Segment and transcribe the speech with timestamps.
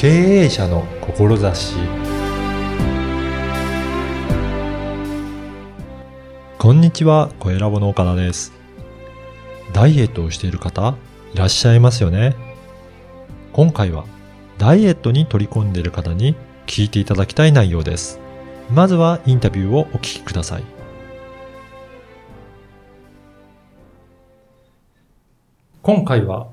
[0.00, 1.74] 経営者の志
[6.56, 8.54] こんにちは、小ラボの岡田です。
[9.74, 10.96] ダイエットをしている方、
[11.34, 12.34] いらっしゃいますよね。
[13.52, 14.06] 今回は、
[14.56, 18.20] ダイエットに取り込んでいる方に聞いていただきたい内容です。
[18.70, 20.64] まずはインタビューをお聞きください。
[25.82, 26.48] 今回は、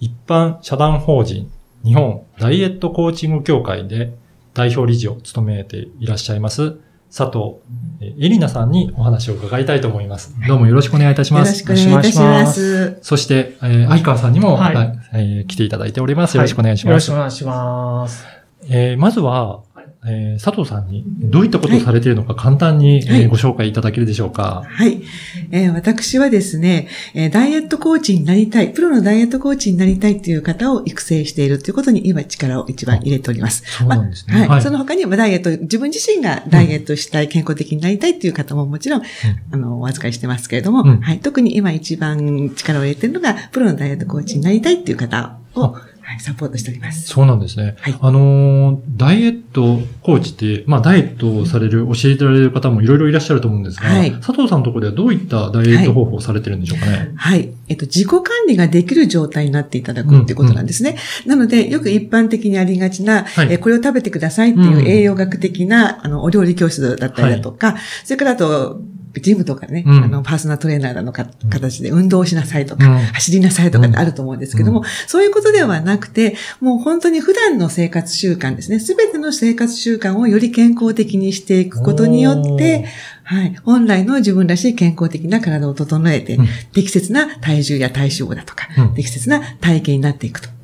[0.00, 1.52] 一般社団法人
[1.86, 4.12] 日本ダイエットコーチング協会で
[4.54, 6.78] 代表理事を務めていらっしゃいます
[7.16, 7.56] 佐藤
[8.00, 10.34] えエリナさんにお話を伺いたいと思います。
[10.48, 11.62] どうもよろしくお願いいたします。
[11.62, 12.98] よろしくお願いいたします。
[13.00, 16.36] そして、えー相川さんにも、はいはいえー来ていただいております。
[16.36, 17.06] よろしくお願いしよろます。
[17.06, 18.26] しくお願いします。
[18.68, 19.60] えーまずは、
[20.06, 24.64] えー佐藤さんにどういったことをされているのか簡単に、はいえーご紹介いただけるでしょうか。
[24.66, 25.02] はい、
[25.50, 33.62] えー私はですね、えーダイエットコーチになりたい、プロのダイエットコーチになりたいという方を育成しているということに今力を一番入れております。
[33.66, 34.38] そうなんですね。
[34.38, 34.62] まあはい。
[34.62, 39.02] その他にもダイエット、自分自身がダイエットしたい、健康的になりたいという方ももちろん、
[39.50, 41.20] あの、お預かりしてますけれども、うんはい。
[41.20, 47.08] 特に今一番力を入れているのが、プロのダイエットコーチになりたいという方を、はい、サポートしております。
[47.08, 47.76] そうなんですね。
[47.80, 57.12] はいあのーダイエットコーチって、まあ、ダイエットをされる、教えてられる方もいろいろいらっしゃると思うんですが、はい佐藤さんのところではどういったダイエット方法をされてるんでしょうかね。
[57.16, 57.52] はい。
[57.68, 60.96] えっと、自己管理ができる状態になっていただくっていうことなんですね。
[61.26, 68.80] なので、よく一般的にありがちな、はいえーこれを食べてくださいっていう栄養学的な、あの、お料理教室だったりだとか、それからあと、
[69.20, 70.04] ジムとかね、うん。
[70.04, 72.98] あの、パーソナルトレーナーのか形で運動をしなさいとか、うん。
[72.98, 74.84] 走りなさいとかってあると思うんですけども、うん。
[75.06, 82.86] そういうことではなくて、もう本当に普段の生活習慣ですね、すべての生活習慣をより健康的にしていくことによって、
[83.24, 83.56] はい。
[83.64, 86.46] 本来の自分らしい健康的な体を整えて、うん。
[86.72, 88.94] 適切な体重や体脂肪だとか、うん。
[88.94, 90.48] 適切な体型になっていくと。
[90.48, 90.54] は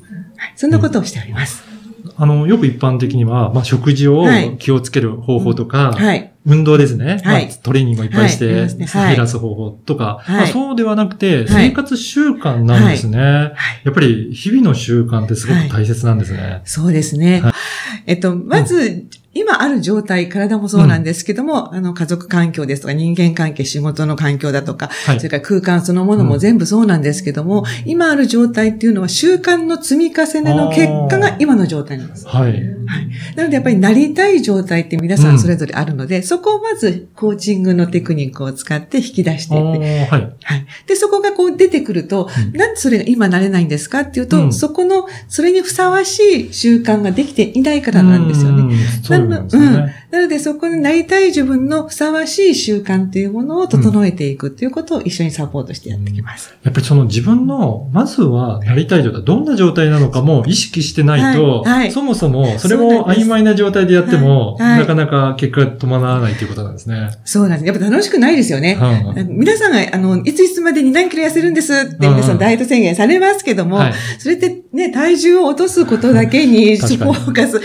[0.47, 0.53] い。
[0.57, 1.65] そんなことをしております。
[2.17, 4.57] あの、よく一般的には、まあ、食事をはい。
[4.59, 6.32] 気をつける方法とか、はい。
[6.45, 7.21] 運動ですね。
[7.25, 13.19] はいまあトレーニングをいっぱいして、減らす方法とか、はいまあ、そうではなくて、はい生活習慣なんですね。
[13.19, 13.55] はい。
[13.85, 16.63] やっぱり日々の習慣ってすごく大切なんですね。
[16.65, 17.41] そうですね。
[17.41, 17.53] はい
[18.07, 32.27] えっと、まず、今ある状態、体もそうなんですけども、あの、家族環境ですとか、人間関係、仕事の環境だとか、はいそれから空間そのものも全部そうなんですけども、今ある状態っていうのは習慣の積み重ねの結果が今の状態なんです。
[32.27, 32.53] はい。
[32.53, 32.63] はい。
[33.37, 40.37] なのでやっぱりなりたい状態って皆さんそれぞれあるので、そこをまずコーチングのテクニックを使って引き出していって、おーはい。
[40.43, 40.62] はい。
[40.93, 48.63] で、そこがこう出てくると、うんなんでそれが今なれないんですかっていうと、うんそこの、それにふさわしい習慣ができていないからなんですよね。
[48.63, 49.29] うん。
[49.29, 50.07] なんですよね。
[50.11, 56.55] なので、そこになりたい自分のふさわしい習慣っていうものを整えていくっていうことを一緒にサポートしてやっていきます。
[56.63, 67.11] やっぱりその自分の、まずはなりたい状態、どんな状態なのかも意識してないと、はいはいそもそもそれそうなんですを曖昧な状態でやっても、はいはいなかなか結果が伴わないということなんですね。
[67.25, 67.67] そうなんです。
[67.67, 68.75] やっぱ楽しくないですよね。
[68.75, 72.39] はい皆さんが、あの、いついつまでに何キロ痩せるんですって皆さうんん。
[72.39, 73.95] ダイエット宣言されますけども、はい。
[74.19, 77.59] それってね、体重を落とすことだけにフォーカス、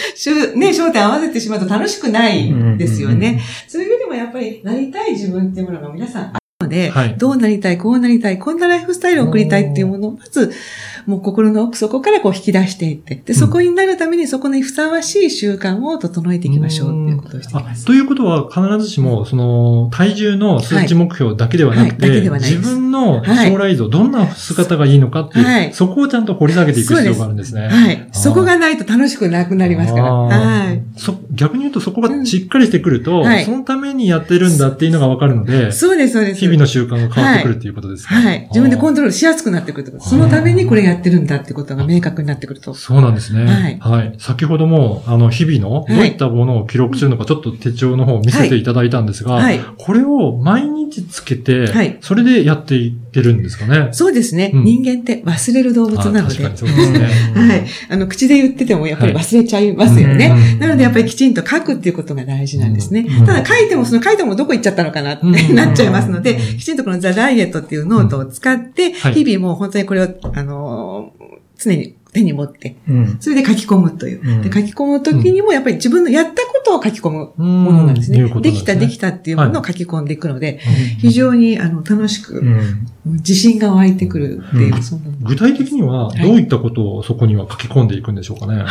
[0.56, 3.42] ね、焦点合わせてしまうと楽しくないですようんうんね。
[3.68, 6.34] そういう意味でもやっぱりなりたい自分っていうものが皆さん
[6.68, 10.52] ので、はいどうなりたい、こうなりたい、こんなライフスタイルを送りたいっていうものをまず、
[11.06, 17.84] もう心の奥底からこう引き出していって、で、そこになるためにそこにふさわしい習慣を整えていきましょうっていうことをしています。
[17.84, 27.68] あということは、必ずしも、その、体重の数値目標だけではなくて、はいはい自分の将来像、どんな姿がいいのかっていう、はいそこをちゃんと掘り下げていく必要があるんですね。
[27.68, 28.08] はい。
[28.12, 30.12] そこがないと楽しくなくなりますから。
[30.12, 30.82] はい。
[30.98, 36.40] そ逆に言うとそこがしっかりしてくると、そのためにやってるんだっていうのがわかるので、そうです、そうです。
[36.40, 38.48] 日々の習慣が変わってくるっていうことですか、はい。
[38.50, 40.00] 自分でコントトロールしやすくなってくると。
[40.00, 42.74] そのためにこれやってるんだってことが明確になってくると。
[42.74, 43.78] そうなんですね。
[43.80, 44.12] ははいい。
[44.20, 49.60] 先ほども、あの、日々の、どういったものを記録するのか、ちょっと手帳の方を見せていただいたんですが、はい。
[49.78, 53.90] これを毎日つけて、はいそれでやっていってるんですかね？
[53.92, 54.52] そうですね。
[54.54, 56.20] うん人間って忘れる動物なので。
[56.20, 57.00] あ確かにそうですね。
[57.00, 57.66] はい。
[57.90, 60.34] あの、口で言っててもやっぱり忘れちゃいますよね。
[60.54, 63.06] うんなのでやっぱりきちんと書くっていうことが大事なんですね。
[63.08, 69.14] うんただ書いても、その書いてもどこ行っちゃったのかなって、うんなっちゃいますので、うんきちんとこのザ・ダイエットっていうノートを使って、はい。
[69.14, 71.28] 日々もう本当にこれを、あのー
[71.58, 73.18] 常に手に持って、うん。
[73.20, 74.22] それで書き込むという。
[74.28, 78.28] うんで書き込むときにもやっぱり自分のやったことを書き込むものなんですね。
[78.42, 82.88] できた、できたっていうものを書き込んでいくので、うん非常にあの楽しく、うん。
[83.06, 84.74] 自信が湧いてくるっていう、
[85.22, 88.56] 具体的には、どういったことをそこには書き込んでいくんでしょうかね？
[88.56, 88.68] はい。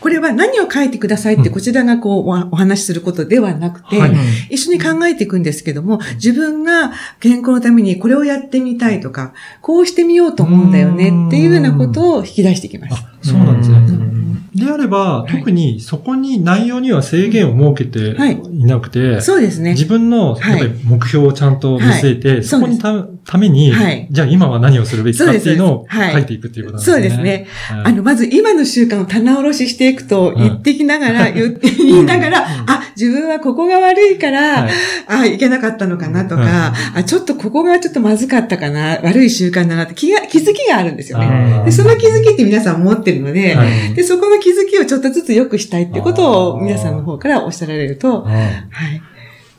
[0.00, 4.12] これは何を書いてくださいってうんこちらがこうおお話しすることではなくて、はい
[4.50, 12.85] 一緒に考えていくんですけども、自分が健康のためにこれをやってみたいとか、こうしてみようと思うんだよねっていうようなことを引き出していきます。
[12.90, 13.76] あ、そうなんですね。
[13.78, 14.50] うん。
[14.54, 15.32] であれば、い。
[15.32, 18.36] 特にそこに内容には制限を設けてはい。
[18.36, 19.72] いなくて、そうですね。
[19.72, 20.60] 自分のはい。
[20.60, 22.44] やっぱり目標をちゃんと見据えて、はい。
[22.44, 26.94] そこにたために、はいじゃあ今は何をするべきかっていうのを書いていくっていうことなんですね。
[26.94, 27.46] そうですね。
[27.68, 27.84] はい。
[27.86, 34.70] あの、まず今の習慣を棚卸ししていくとん言ってきながら、言って 言いながら、あ、自分はここが悪いから、はい
[35.08, 41.62] あ、いけなかったのかなとうんか、あ、ちょっとここがちょっとまずかったかな、悪い習慣だなって気が、気づきがあるんですよね。
[41.64, 49.02] で、その気づきって皆さん持ってるので、はいで、そこの気づきをちょっとずつ良くしたいってことを皆さんの方からおっしゃられると、うんはい。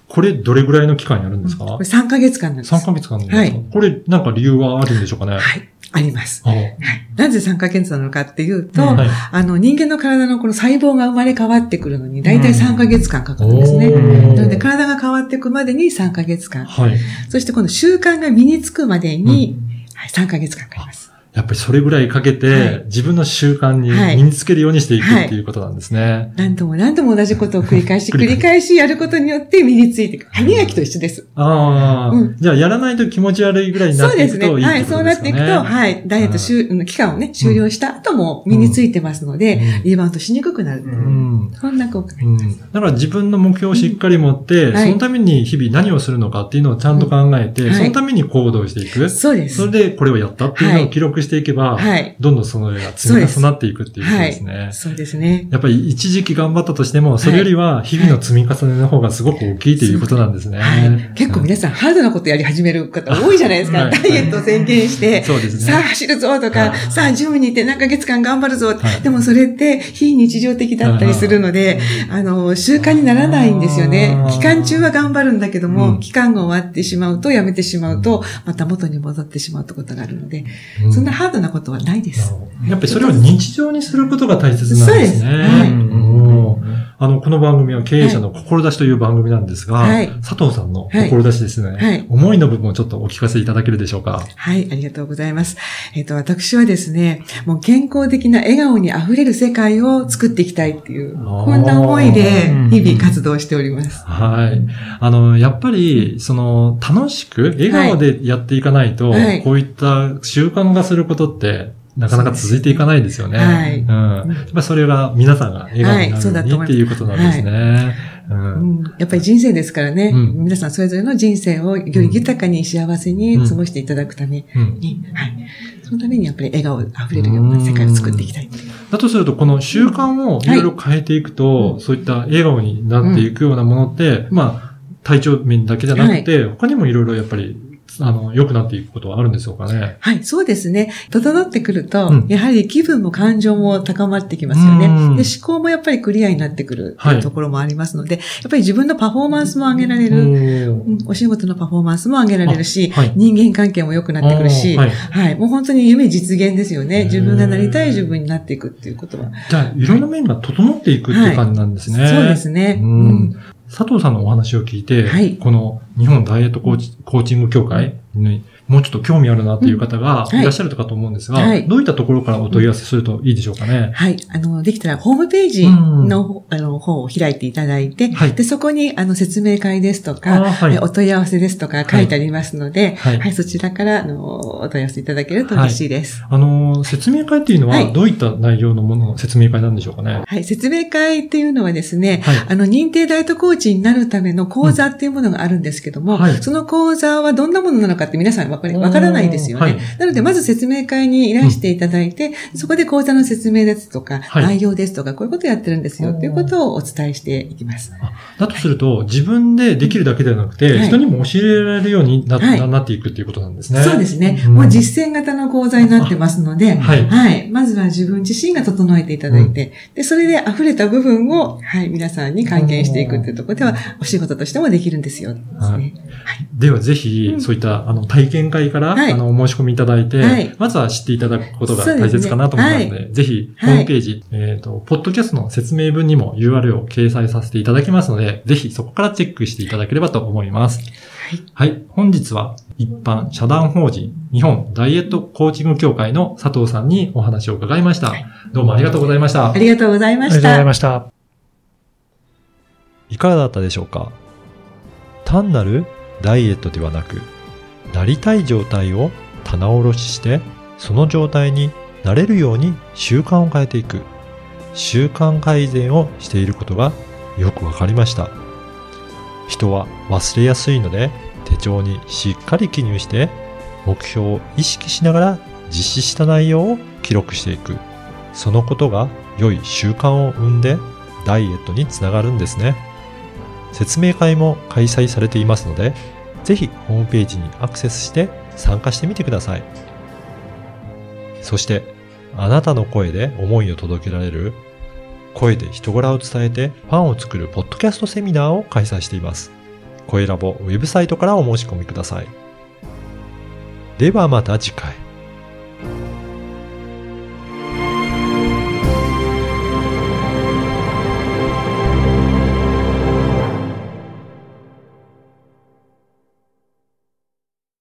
[0.07, 2.73] これどれぐらいの期間やるんですか、これ3ヶ月間なんです。
[2.73, 5.33] ?3 ヶ月間なんですか、はいこれなんか理由はあるんでしょうかね？
[5.33, 5.69] はい。
[5.91, 6.41] あります。
[6.45, 6.77] あはい。
[7.15, 13.87] なぜ3ヶ月なのかっていうと、はいあの、人間の体のこの細胞が生まれ変わってくるのに、だいたい3ヶ月間かかるんですね。
[13.87, 16.65] おーなので、体が変わっていくまでに3ヶ月間。
[16.65, 16.97] はい。
[17.29, 19.57] そして、この習慣が身につくまでに、
[19.93, 21.11] はい、3ヶ月間かかります。
[21.37, 26.33] やっぱりそれぐらいかけて、はい自分の習慣にはい身につけるようにしていくっていうことなんですね。
[26.35, 30.27] 何度も何度も同じことを繰り返し、繰り返しやることによって身についていく。
[30.31, 31.27] 歯磨きと一緒です。
[31.35, 34.47] ああ、うんじゃあやらないと気持ち悪いぐらいになっていそうですね。
[34.47, 35.03] くといいってはい、そう。
[35.03, 40.83] なっていくと、はい、ダイエット終うん期間をね、終了した後も身についてますので、うんリバウンドしにくくなる。
[40.83, 41.51] うん。
[41.53, 42.59] そんな効果がありうんます。
[42.71, 49.09] だから自分の目標をしっかり持って、そのために日々何をするのかっていうのをちゃんと考えて、そのために行動していく。
[49.09, 49.57] そうです。
[49.57, 52.15] それでこれをやったっていうのを記録していけば、はい。
[52.19, 54.69] どんどんその絵が積み重なっていくっていうことですね。
[54.71, 55.49] そうですね。
[55.51, 60.59] やっぱり一時期頑張ったとしても、それよりは日々の積み重ねの方がすごく大きいということなんですね。
[60.59, 61.11] はい。
[61.15, 63.79] 結構皆さんハードなことやり始める方多いじゃないですか。
[63.79, 65.71] はいダイエットを宣言して、 そうですね。
[65.71, 68.67] さあ走るぞとか、はいさあジムに行って何ヶ月間頑張るぞ。
[68.67, 74.17] はいでもそれって非日常的だったりするので、あの、習慣にならないんですよね。
[74.31, 80.45] 期間中は頑張るんだけども、うん期間が終わってしまうと、やめてしまうと、また元に戻ってしまうってことがあるので、
[80.83, 82.33] うんそんなハードなことはないです。
[82.67, 84.87] やっぱりそれを日常にすることが大切なんですね。
[84.87, 86.36] そうですはいうん
[86.99, 94.23] あの、この番組は経営者の志という番組なんですが、はい佐藤さんの志ですね、はい思いの部分をちょっとお聞かせいただけるでしょうか？
[94.35, 95.57] はい、ありがとうございます。
[95.93, 104.03] えっ、と、私はですね、もう健康的な笑顔に溢れる世界を作っていきたいっていう、こんな思いで日々活動しております。
[104.03, 104.61] はい。
[104.99, 113.39] あの、やっぱり、その、楽しく、笑顔でやっていかないと、はいこういった習慣がすることって、なかなか続いていかないですよね。
[113.39, 113.79] はい。
[113.79, 113.87] うん。
[113.87, 117.95] やっぱそれが皆さんが笑顔になるようにっていうことなんですね。
[118.29, 118.81] ううん。
[118.81, 120.43] ん、やっぱり人生ですからね、うん。
[120.43, 124.79] 皆さんそれぞれの人生をより豊かに幸せに過ごしていただくためうん。
[124.79, 125.47] に、はい。
[125.81, 128.49] そのためにやっぱり笑顔溢れるような世界を作っていきたい。
[128.91, 134.67] だとすると、この習慣をいろいろ変えていくと、うんそういった笑顔になっていくようなものって、まあ、
[135.03, 137.57] 体調面だけじゃなくて、他にもいろいろやっぱり、
[137.99, 139.97] あの、良くなっていくことはあるんでしょうかね。
[139.99, 140.91] はい、そうですね。
[141.09, 144.85] 整ってくると、うんやはり気分も感情も高まってきますよね。
[144.87, 150.75] うんで思考もやっぱりクリアになってくるってはいいうところもありますので、やっぱり自分のパフォーマンスも上げられる。
[151.05, 157.05] お仕事のパフォーマンスも上げられるし、あはい人間関係も良くなってくるし、あはーはいい、もう本当に夢実現ですよね。
[157.05, 159.31] 自分がなりたい自分になっていくっていうことは。
[159.49, 162.07] じゃあ、いろんな面が整っていくっていう感じなんですね。
[162.07, 162.79] そうですね。
[162.81, 163.35] ううんん
[163.69, 165.37] 佐藤さんのお話を聞いて、はい。
[165.37, 170.39] この日本ダイエットコーチコーチング協会にもうちょっと興味あるなっていう方がい。
[170.39, 171.67] いらっしゃるかと思うんですが、はい。
[171.67, 173.91] どういったところからお問い合わせするといいでしょうかね？
[173.93, 174.17] はい。
[174.29, 178.33] あの、できたらホームページの,、あの方を開いていただいて、はい。
[178.33, 180.75] で、そこにあの説明会ですとあか、はい。
[180.75, 183.29] えお問い合わせですとか書いてありますので、ははい。
[183.29, 186.23] い、そちらからあのお問い合わせいただけると嬉しいです。
[186.29, 187.93] あの、説明会っていうのははい。
[187.93, 190.23] どういった内容のものの説明会なんでしょうかね？
[190.27, 192.35] はい、説明会っていうのはですね、はい。
[192.49, 196.33] あの、認定ダイエットコーチになるための講座っていうものがあるんですけども、うんはい。
[196.43, 199.63] その講座はどんなものなのかって皆さんわかりわからないですよね。
[199.63, 207.93] はいなので、まず説明会にいらしていただいて、そこで講座の説明ですとか、はい内容ですとか、こういうことをやってるんですよっていうことをお伝えしていきます。
[207.99, 213.81] あだとすると、自分でできるだけではなくて、はい人にも教えられるようにな,、はいなっていくっていうことなんですね。
[213.81, 214.41] そうですね。
[214.45, 217.49] うんもう実践型の講座になってますので、はいはい。
[217.51, 225.33] まずは自分自身が整えていただいて、で、それで溢れた部分を、はい、皆さんに還元していくっていうところでは、お仕事としてもできるんですよ。
[225.33, 225.41] ね。
[225.59, 225.93] はいはい。
[226.53, 240.79] ではぜひ、うんそういったあの体験会から、はいあのお申し込みいただいて、はいまずは知っていただくことが大切かなと思いますので、ぜひ、ホはいームページ、えっ、と、ポッドキャストの説明文にも URL を掲載させていただきますので、ぜひそこからチェックしていただければと思います。
[241.29, 241.69] はい。
[241.69, 241.83] はい。
[241.89, 248.13] 本日は一般社団法人日本ダイエットコーチング協会の佐藤さんにお話を伺いました。
[248.53, 249.57] どうもありがとうございましたあ。
[249.57, 250.89] りがとうございまありがとうございした。
[250.89, 251.11] ました。
[253.09, 254.11] いかがだったでしょうか
[255.25, 255.85] 単なる
[256.21, 257.21] ダイエットではなく、
[257.93, 259.11] なりたい状態を
[259.43, 260.41] 棚卸しして、
[260.77, 261.71] その状態に
[262.03, 264.01] なれるように習慣を変えていく。
[264.73, 266.91] 習慣改善をしていることが
[267.37, 268.29] よくわかりました。
[269.47, 271.09] 人は忘れやすいので
[271.45, 273.29] 手帳にしっかり記入して
[273.85, 275.39] 目標を意識しながら
[275.69, 277.77] 実施した内容を記録していく。
[278.33, 279.07] そのことが
[279.39, 280.77] 良い習慣を生んで
[281.25, 282.75] ダイエットにつながるんですね。
[283.73, 285.93] 説明会も開催されていますので、
[286.47, 289.63] ぜひホームページにアクセスして参加してみてください。
[291.41, 291.83] そして、
[292.37, 294.53] あなたの声で思いを届けられる
[295.33, 299.51] 声で人柄を伝えてファンを作るポッドキャストセミナーを開催しています。
[300.07, 302.27] 声ラボウェブサイトからお申し込みください。
[303.97, 305.06] ではまた次回。